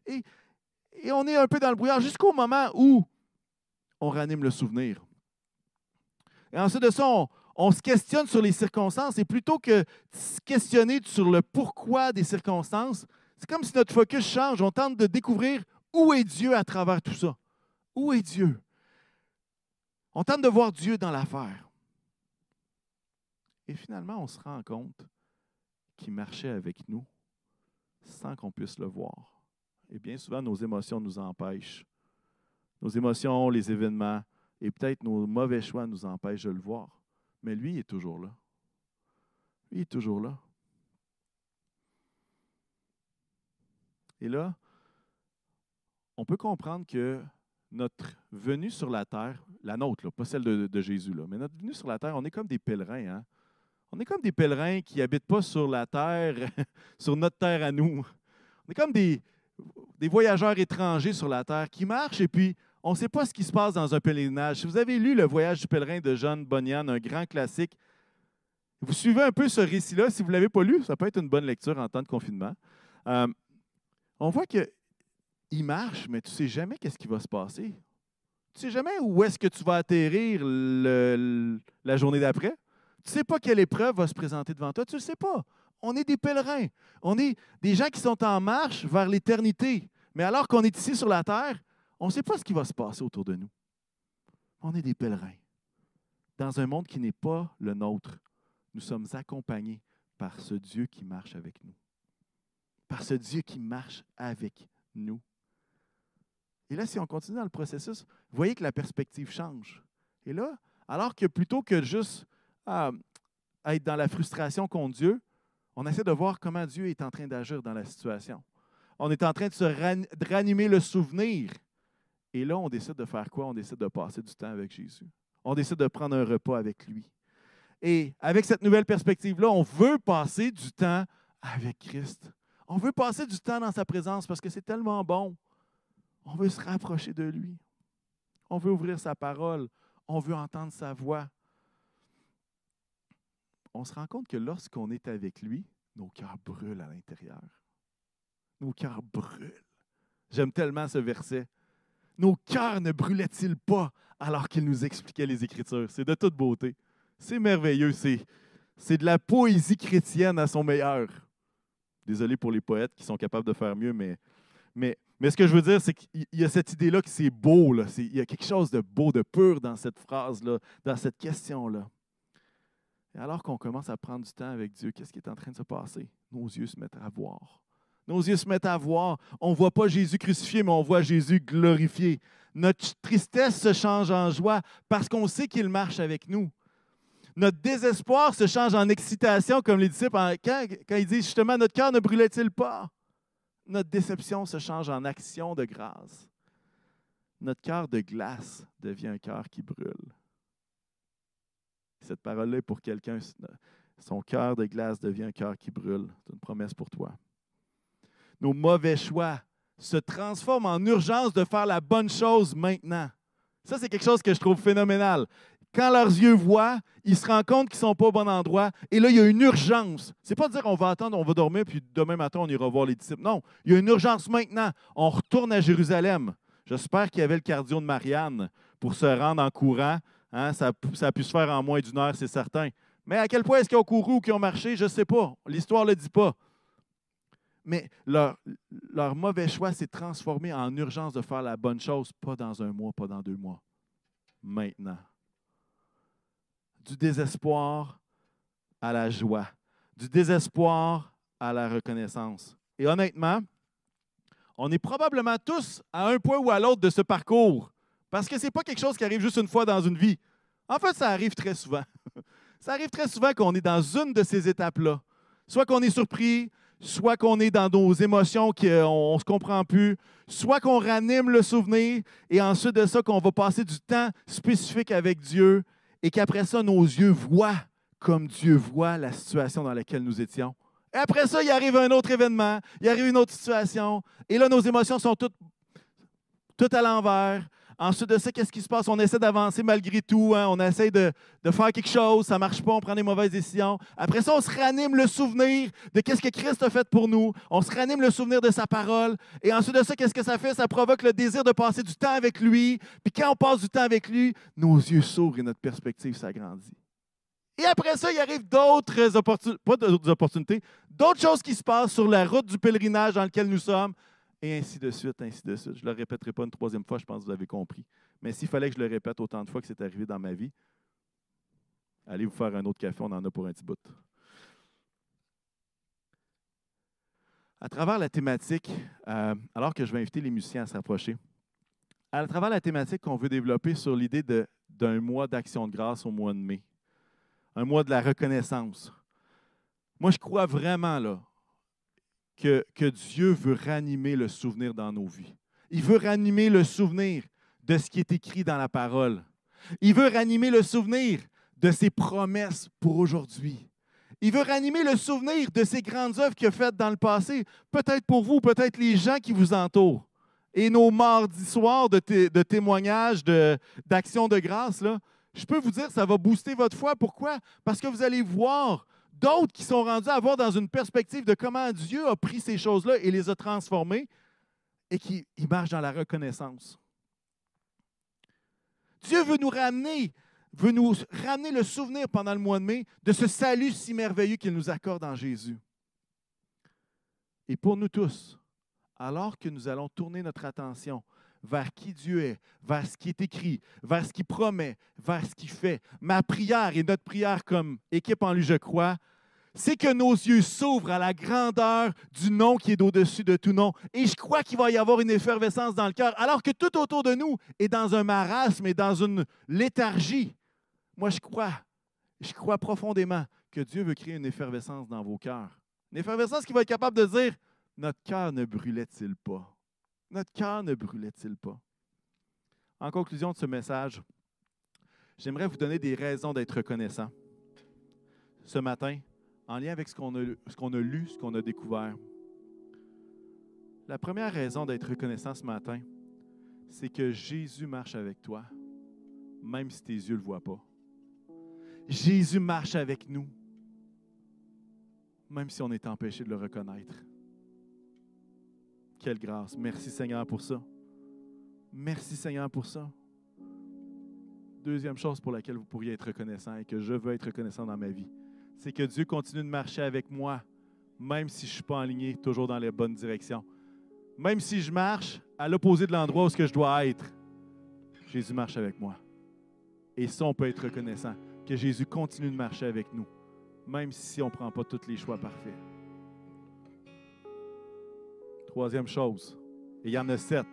[0.04, 0.22] Et,
[1.10, 3.02] on est un peu dans le brouillard jusqu'au moment où
[4.00, 5.02] on ranime le souvenir.
[6.52, 10.38] Et ensuite de ça, on, on se questionne sur les circonstances et plutôt que se
[10.44, 13.06] questionner sur le pourquoi des circonstances,
[13.38, 14.60] c'est comme si notre focus change.
[14.60, 15.62] On tente de découvrir
[15.94, 17.34] où est Dieu à travers tout ça.
[17.94, 18.60] Où est Dieu?
[20.18, 21.70] On tente de voir Dieu dans l'affaire.
[23.68, 25.06] Et finalement, on se rend compte
[25.94, 27.04] qu'il marchait avec nous
[28.00, 29.42] sans qu'on puisse le voir.
[29.90, 31.84] Et bien souvent, nos émotions nous empêchent.
[32.80, 34.22] Nos émotions, les événements
[34.62, 36.98] et peut-être nos mauvais choix nous empêchent de le voir.
[37.42, 38.34] Mais lui, est toujours là.
[39.70, 40.38] Lui, est toujours là.
[44.22, 44.54] Et là,
[46.16, 47.22] on peut comprendre que
[47.72, 51.88] notre venue sur la terre, la nôtre, pas celle de, Jésus, mais notre venue sur
[51.88, 53.06] la terre, on est comme des pèlerins.
[53.06, 53.24] Hein?
[53.92, 56.34] On est comme des pèlerins qui n'habitent pas sur la terre,
[56.98, 58.06] sur notre terre à nous.
[58.66, 59.22] On est comme des,
[60.08, 63.42] voyageurs étrangers sur la terre qui marchent et puis on ne sait pas ce qui
[63.42, 64.60] se passe dans un pèlerinage.
[64.60, 67.76] Si vous avez lu Le voyage du pèlerin de John Bunyan, un grand classique,
[68.80, 70.10] vous suivez un peu ce récit-là.
[70.10, 72.06] Si vous ne l'avez pas lu, ça peut être une bonne lecture en temps de
[72.06, 72.54] confinement.
[73.06, 73.26] Euh,
[74.20, 74.46] on voit
[75.48, 77.74] qu'il marche, mais tu ne sais jamais qu'est-ce qui va se passer.
[78.54, 82.56] Tu ne sais jamais où est-ce que tu vas atterrir la journée d'après.
[83.04, 84.84] Tu ne sais pas quelle épreuve va se présenter devant toi.
[84.84, 85.44] Tu ne le sais pas.
[85.82, 86.66] On est des pèlerins.
[87.02, 89.88] On est des gens qui sont en marche vers l'éternité.
[90.14, 91.62] Mais alors qu'on est ici sur la terre,
[92.00, 93.48] on ne sait pas ce qui va se passer autour de nous.
[94.60, 95.36] On est des pèlerins.
[96.38, 98.18] Dans un monde qui n'est pas le nôtre,
[98.74, 99.80] nous sommes accompagnés
[100.18, 101.74] par ce Dieu qui marche avec nous.
[102.88, 105.20] Par ce Dieu qui marche avec nous.
[106.68, 109.82] Et là, si on continue dans le processus, vous voyez que la perspective change.
[110.24, 110.56] Et là,
[110.88, 112.26] alors que plutôt que juste
[112.66, 112.90] ah,
[113.64, 115.20] être dans la frustration contre Dieu,
[115.76, 118.42] on essaie de voir comment Dieu est en train d'agir dans la situation.
[118.98, 119.64] On est en train de se
[120.28, 121.50] ranimer le souvenir
[122.36, 123.46] et là, on décide de faire quoi?
[123.46, 125.08] On décide de passer du temps avec Jésus.
[125.42, 127.10] On décide de prendre un repas avec lui.
[127.80, 131.04] Et avec cette nouvelle perspective-là, on veut passer du temps
[131.40, 132.30] avec Christ.
[132.68, 135.34] On veut passer du temps dans sa présence parce que c'est tellement bon.
[136.26, 137.56] On veut se rapprocher de lui.
[138.50, 139.68] On veut ouvrir sa parole.
[140.06, 141.28] On veut entendre sa voix.
[143.72, 147.42] On se rend compte que lorsqu'on est avec lui, nos cœurs brûlent à l'intérieur.
[148.60, 149.64] Nos cœurs brûlent.
[150.30, 151.48] J'aime tellement ce verset
[152.18, 155.90] nos cœurs ne brûlaient-ils pas alors qu'il nous expliquait les Écritures?
[155.90, 156.74] C'est de toute beauté.
[157.18, 157.92] C'est merveilleux.
[157.92, 161.08] C'est, de la poésie chrétienne à son meilleur.
[162.06, 164.16] Désolé pour les poètes qui sont capables de faire mieux, mais,
[164.74, 167.30] mais, mais ce que je veux dire, c'est qu'il y a cette idée-là que c'est
[167.30, 167.72] beau.
[167.72, 167.84] Là.
[167.96, 171.88] il y a quelque chose de beau, de pur dans cette phrase-là, dans cette question-là.
[173.14, 175.50] Et alors qu'on commence à prendre du temps avec Dieu, qu'est-ce qui est en train
[175.50, 176.10] de se passer?
[176.30, 177.62] Nos yeux se mettent à voir.
[178.06, 179.18] Nos yeux se mettent à voir.
[179.40, 182.20] On ne voit pas Jésus crucifié, mais on voit Jésus glorifié.
[182.54, 186.50] Notre tristesse se change en joie parce qu'on sait qu'il marche avec nous.
[187.34, 191.74] Notre désespoir se change en excitation, comme les disciples, quand, quand ils disent justement Notre
[191.74, 192.90] cœur ne brûlait-il pas
[193.66, 196.28] Notre déception se change en action de grâce.
[197.40, 200.12] Notre cœur de glace devient un cœur qui brûle.
[202.00, 203.18] Cette parole-là est pour quelqu'un.
[203.98, 206.08] Son cœur de glace devient un cœur qui brûle.
[206.24, 207.18] C'est une promesse pour toi
[208.40, 209.40] nos mauvais choix
[209.78, 213.10] se transforment en urgence de faire la bonne chose maintenant.
[213.64, 215.26] Ça, c'est quelque chose que je trouve phénoménal.
[215.76, 218.70] Quand leurs yeux voient, ils se rendent compte qu'ils ne sont pas au bon endroit.
[218.90, 220.14] Et là, il y a une urgence.
[220.22, 222.48] Ce n'est pas de dire qu'on va attendre, on va dormir, puis demain matin, on
[222.48, 223.22] ira voir les disciples.
[223.22, 224.70] Non, il y a une urgence maintenant.
[224.94, 226.32] On retourne à Jérusalem.
[226.64, 228.48] J'espère qu'il y avait le cardio de Marianne
[228.80, 229.98] pour se rendre en courant.
[230.32, 232.70] Hein, ça, ça, a pu se faire en moins d'une heure, c'est certain.
[233.04, 235.04] Mais à quel point est-ce qu'ils ont couru ou qu'ils ont marché, je ne sais
[235.04, 235.34] pas.
[235.46, 236.32] L'histoire ne le dit pas
[237.66, 238.36] mais leur,
[239.16, 242.92] mauvais choix s'est transformé en urgence de faire la bonne chose, pas dans un mois,
[242.92, 243.60] pas dans deux mois.
[244.40, 244.96] Maintenant.
[246.86, 247.98] Du désespoir
[248.80, 249.48] à la joie,
[249.96, 252.56] du désespoir à la reconnaissance.
[252.78, 253.40] Et honnêtement,
[254.56, 257.72] on est probablement tous à un point ou à l'autre de ce parcours,
[258.10, 260.16] parce que ce n'est pas quelque chose qui arrive juste une fois dans une vie.
[260.68, 261.82] En fait, ça arrive très souvent.
[262.58, 265.00] Ça arrive très souvent qu'on est dans une de ces étapes-là.
[265.46, 269.96] Soit qu'on est surpris, soit qu'on est dans nos émotions qu'on ne se comprend plus,
[270.26, 274.90] soit qu'on ranime le souvenir et ensuite de ça, qu'on va passer du temps spécifique
[274.90, 275.62] avec Dieu
[276.02, 277.56] et qu'après ça, nos yeux voient
[277.98, 280.54] comme Dieu voit la situation dans laquelle nous étions.
[280.94, 284.48] Et après ça, il arrive un autre événement, il arrive une autre situation, et là,
[284.48, 285.34] nos émotions sont toutes
[286.56, 287.46] tout à l'envers.
[287.78, 288.88] Ensuite de ça, qu'est-ce qui se passe?
[288.88, 290.34] On essaie d'avancer malgré tout.
[290.34, 290.46] hein.
[290.48, 291.12] On essaie de,
[291.50, 292.26] faire quelque chose.
[292.26, 292.72] Ça ne marche pas.
[292.72, 293.78] On prend des mauvaises décisions.
[293.96, 297.32] Après ça, on se ranime le souvenir de qu'est-ce que Christ a fait pour nous.
[297.50, 299.16] On se ranime le souvenir de sa parole.
[299.42, 300.54] Et ensuite de ça, qu'est-ce que ça fait?
[300.54, 302.78] Ça provoque le désir de passer du temps avec lui.
[303.04, 306.72] Puis quand on passe du temps avec lui, nos yeux s'ouvrent et notre perspective s'agrandit.
[307.58, 310.60] Et après ça, il arrive d'autres opportunités, pas d'autres opportunités,
[310.90, 313.94] d'autres choses qui se passent sur la route du pèlerinage dans lequel nous sommes,
[314.42, 315.74] et ainsi de suite, ainsi de suite.
[315.74, 317.84] Je ne le répéterai pas une troisième fois, je pense que vous avez compris.
[318.20, 320.34] Mais s'il fallait que je le répète autant de fois que c'est arrivé dans ma
[320.34, 320.52] vie,
[322.06, 323.78] allez vous faire un autre café, on en a pour un petit bout.
[327.60, 328.70] À travers la thématique,
[329.08, 331.16] euh, alors que je vais inviter les musiciens à se rapprocher,
[332.12, 334.22] à travers la thématique qu'on veut développer sur l'idée
[334.68, 336.62] d'un mois d'action de grâce au mois de mai,
[337.54, 338.92] un mois de la reconnaissance.
[339.98, 341.20] Moi, je crois vraiment là,
[342.36, 345.34] que, Dieu veut ranimer le souvenir dans nos vies.
[345.70, 347.24] Il veut ranimer le souvenir
[347.64, 349.24] de ce qui est écrit dans la parole.
[349.80, 351.20] Il veut ranimer le souvenir
[351.56, 353.68] de ses promesses pour aujourd'hui.
[354.20, 357.44] Il veut ranimer le souvenir de ces grandes œuvres qu'il a faites dans le passé,
[357.70, 360.06] peut-être pour vous, peut-être les gens qui vous entourent.
[360.54, 363.22] Et nos mardis soirs de, té- de témoignages,
[363.84, 364.82] d'actions de, grâce,
[365.34, 366.96] je peux vous dire, ça va booster votre foi.
[366.96, 367.38] Pourquoi?
[367.62, 368.86] Parce que vous allez voir
[369.20, 372.58] d'autres qui sont rendus à voir dans une perspective de comment Dieu a pris ces
[372.58, 374.08] choses-là et les a transformées
[374.90, 376.78] et qui marchent dans la reconnaissance.
[379.02, 380.12] Dieu veut nous ramener,
[380.52, 384.36] veut nous ramener le souvenir pendant le mois de mai de ce salut si merveilleux
[384.36, 385.58] qu'il nous accorde en Jésus.
[387.48, 388.38] Et pour nous tous,
[388.96, 391.02] alors que nous allons tourner notre attention
[391.48, 395.34] vers qui Dieu est, vers ce qui est écrit, vers ce qu'il promet, vers ce
[395.34, 398.96] qu'il fait, ma prière et notre prière comme équipe en lui, je crois,
[399.54, 403.52] c'est que nos yeux s'ouvrent à la grandeur du nom qui est au-dessus de tout
[403.52, 403.72] nom.
[403.94, 406.76] Et je crois qu'il va y avoir une effervescence dans le cœur, alors que tout
[406.78, 410.36] autour de nous est dans un marasme et dans une léthargie.
[410.96, 411.52] Moi, je crois,
[412.20, 415.58] je crois profondément que Dieu veut créer une effervescence dans vos cœurs.
[415.90, 417.34] Une effervescence qui va être capable de dire,
[417.78, 419.55] notre cœur ne brûlait-il pas?
[420.10, 421.60] Notre cœur ne brûlait-il pas?
[422.78, 424.02] En conclusion de ce message,
[425.18, 427.10] j'aimerais vous donner des raisons d'être reconnaissant.
[428.44, 429.00] Ce matin,
[429.48, 430.20] en lien avec ce qu'on a,
[430.80, 431.96] lu, ce qu'on a découvert.
[433.88, 435.80] La première raison d'être reconnaissant ce matin,
[436.68, 438.44] c'est que Jésus marche avec toi,
[439.42, 440.64] même si tes yeux ne le voient pas.
[441.88, 443.28] Jésus marche avec nous,
[445.30, 446.94] même si on est empêché de le reconnaître.
[449.06, 449.56] Quelle grâce.
[449.56, 450.60] Merci Seigneur pour ça.
[451.72, 452.90] Merci Seigneur pour ça.
[454.64, 457.76] Deuxième chose pour laquelle vous pourriez être reconnaissant et que je veux être reconnaissant dans
[457.76, 458.08] ma vie,
[458.58, 460.42] c'est que Dieu continue de marcher avec moi,
[460.98, 463.44] même si je ne suis pas aligné toujours dans les bonnes directions.
[464.18, 467.04] Même si je marche à l'opposé de l'endroit où je dois être,
[468.08, 468.96] Jésus marche avec moi.
[469.96, 471.14] Et ça, on peut être reconnaissant,
[471.46, 473.06] que Jésus continue de marcher avec nous,
[473.68, 475.75] même si on ne prend pas tous les choix parfaits.
[478.56, 479.36] Troisième chose,
[479.84, 480.46] et il y en a sept.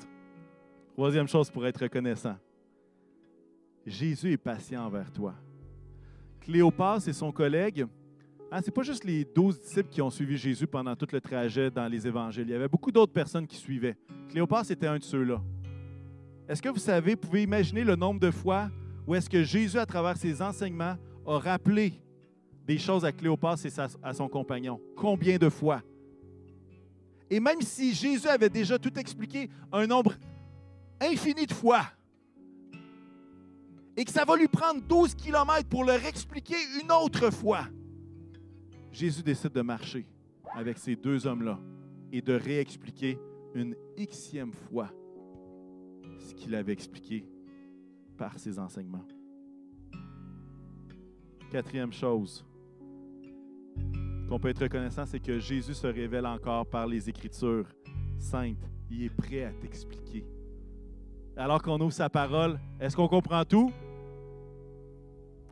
[0.92, 2.36] Troisième chose pour être reconnaissant.
[3.86, 5.34] Jésus est patient envers toi.
[6.42, 7.88] Cléopas et son collègue,
[8.52, 11.22] hein, ce n'est pas juste les douze disciples qui ont suivi Jésus pendant tout le
[11.22, 12.44] trajet dans les évangiles.
[12.46, 13.96] Il y avait beaucoup d'autres personnes qui suivaient.
[14.28, 15.42] Cléopas était un de ceux-là.
[16.50, 18.70] Est-ce que vous savez, pouvez imaginer le nombre de fois
[19.08, 21.94] où est-ce que Jésus, à travers ses enseignements, a rappelé
[22.68, 23.70] des choses à Cléopas et
[24.04, 24.82] à son compagnon?
[24.94, 25.82] Combien de fois?
[27.30, 30.14] Et même si Jésus avait déjà tout expliqué un nombre
[31.00, 31.86] infini de fois,
[33.96, 37.68] et que ça va lui prendre 12 kilomètres pour leur expliquer une autre fois,
[38.92, 40.06] Jésus décide de marcher
[40.56, 41.60] avec ces deux hommes-là
[42.12, 43.20] et de réexpliquer
[43.56, 44.90] une xième fois
[46.20, 47.26] ce qu'il avait expliqué
[48.18, 49.06] par ses enseignements.
[51.52, 52.46] Quatrième chose
[54.34, 57.67] qu'on peut être reconnaissant, c'est que Jésus se révèle encore par les Écritures
[58.17, 58.67] saintes.
[58.90, 60.25] Il est prêt à t'expliquer.
[61.38, 63.71] Alors qu'on ouvre sa parole, est-ce qu'on comprend tout?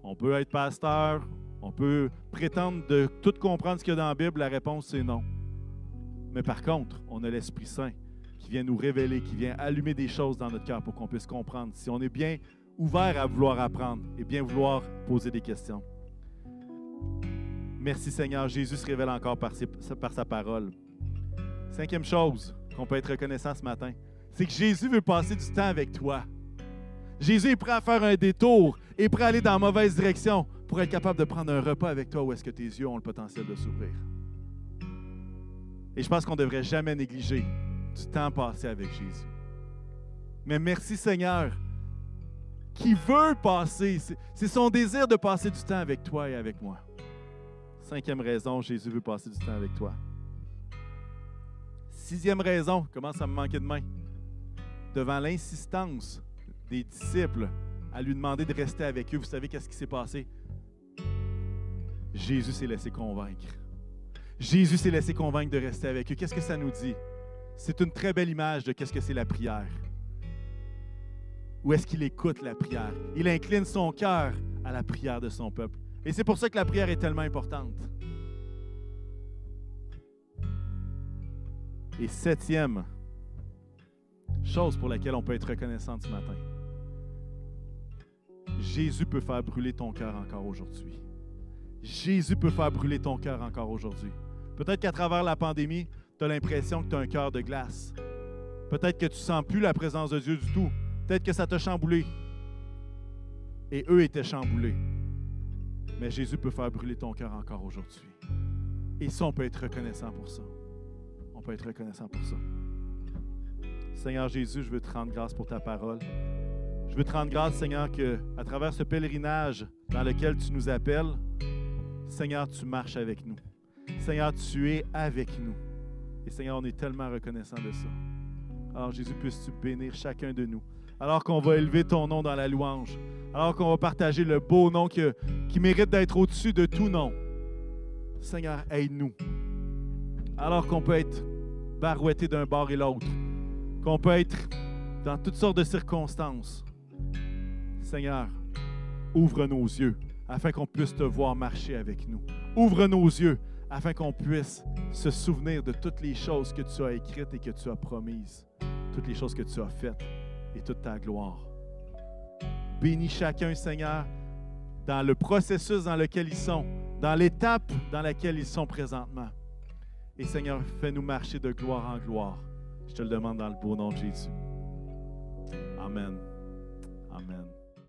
[0.01, 1.21] On peut être pasteur,
[1.61, 4.39] on peut prétendre de tout comprendre ce qu'il y a dans la Bible.
[4.39, 5.21] La réponse, c'est non.
[6.33, 7.91] Mais par contre, on a l'Esprit Saint
[8.39, 11.27] qui vient nous révéler, qui vient allumer des choses dans notre cœur pour qu'on puisse
[11.27, 11.73] comprendre.
[11.75, 12.39] Si on est bien
[12.79, 15.83] ouvert à vouloir apprendre et bien vouloir poser des questions.
[17.83, 20.69] Merci Seigneur, Jésus se révèle encore par, sa parole.
[21.71, 23.91] Cinquième chose qu'on peut être reconnaissant ce matin,
[24.33, 26.23] c'est que Jésus veut passer du temps avec toi.
[27.19, 30.45] Jésus est prêt à faire un détour et prêt à aller dans la mauvaise direction
[30.67, 32.97] pour être capable de prendre un repas avec toi où est-ce que tes yeux ont
[32.97, 33.89] le potentiel de s'ouvrir.
[35.95, 37.43] Et je pense qu'on ne devrait jamais négliger
[37.95, 39.25] du temps passé avec Jésus.
[40.45, 41.51] Mais merci Seigneur,
[42.75, 43.99] qui veut passer.
[44.35, 46.77] C'est son désir de passer du temps avec toi et avec moi.
[47.91, 49.93] Cinquième raison, Jésus veut passer du temps avec toi.
[51.89, 53.81] Sixième raison, commence à me manquer de main.
[54.95, 56.23] Devant l'insistance
[56.69, 57.49] des disciples
[57.91, 60.25] à lui demander de rester avec eux, vous savez qu'est-ce qui s'est passé?
[62.13, 63.57] Jésus s'est laissé convaincre.
[64.39, 66.15] Jésus s'est laissé convaincre de rester avec eux.
[66.15, 66.95] Qu'est-ce que ça nous dit?
[67.57, 69.67] C'est une très belle image de qu'est-ce que c'est la prière.
[71.61, 72.93] Où est-ce qu'il écoute la prière?
[73.17, 74.31] Il incline son cœur
[74.63, 75.77] à la prière de son peuple.
[76.05, 77.89] Et c'est pour ça que la prière est tellement importante.
[81.99, 82.83] Et septième
[84.43, 86.33] chose pour laquelle on peut être reconnaissant ce matin.
[88.59, 90.99] Jésus peut faire brûler ton cœur encore aujourd'hui.
[91.83, 94.11] Jésus peut faire brûler ton cœur encore aujourd'hui.
[94.55, 95.87] Peut-être qu'à travers la pandémie,
[96.17, 97.93] tu as l'impression que tu as un cœur de glace.
[98.69, 100.71] Peut-être que tu sens plus la présence de Dieu du tout.
[101.07, 102.05] Peut-être que ça t'a chamboulé.
[103.71, 104.75] Et eux étaient chamboulés.
[106.01, 108.01] Mais Jésus peut faire brûler ton cœur encore aujourd'hui.
[108.99, 110.41] Et ça, on peut être reconnaissant pour ça.
[111.35, 112.35] On peut être reconnaissant pour ça.
[113.93, 115.99] Seigneur Jésus, je veux te rendre grâce pour ta parole.
[116.89, 120.69] Je veux te rendre grâce, Seigneur, que à travers ce pèlerinage dans lequel tu nous
[120.69, 121.13] appelles,
[122.09, 123.35] Seigneur, tu marches avec nous.
[123.99, 125.53] Seigneur, tu es avec nous.
[126.25, 127.87] Et Seigneur, on est tellement reconnaissant de ça.
[128.73, 130.63] Alors Jésus, puisses-tu bénir chacun de nous?
[130.99, 132.97] Alors qu'on va élever ton nom dans la louange.
[133.33, 135.01] Alors qu'on va partager le beau nom qui,
[135.59, 137.13] mérite d'être au-dessus de tout nom.
[138.19, 139.13] Seigneur, aide-nous.
[140.37, 141.23] Alors qu'on peut être
[141.79, 143.07] barouetté d'un bord et l'autre.
[143.83, 144.49] Qu'on peut être
[145.05, 146.65] dans toutes sortes de circonstances.
[147.81, 148.27] Seigneur,
[149.13, 152.21] ouvre nos yeux afin qu'on puisse te voir marcher avec nous.
[152.55, 156.93] Ouvre nos yeux afin qu'on puisse se souvenir de toutes les choses que tu as
[156.93, 158.45] écrites et que tu as promises,
[158.93, 160.03] toutes les choses que tu as faites
[160.53, 161.50] et toute ta gloire.
[162.81, 164.05] Bénis chacun, Seigneur,
[164.87, 166.65] dans le processus dans lequel ils sont,
[166.99, 169.29] dans l'étape dans laquelle ils sont présentement.
[170.17, 172.39] Et Seigneur, fais-nous marcher de gloire en gloire.
[172.87, 174.31] Je te le demande dans le beau nom de Jésus.
[175.79, 176.17] Amen.
[177.11, 177.50] Amen.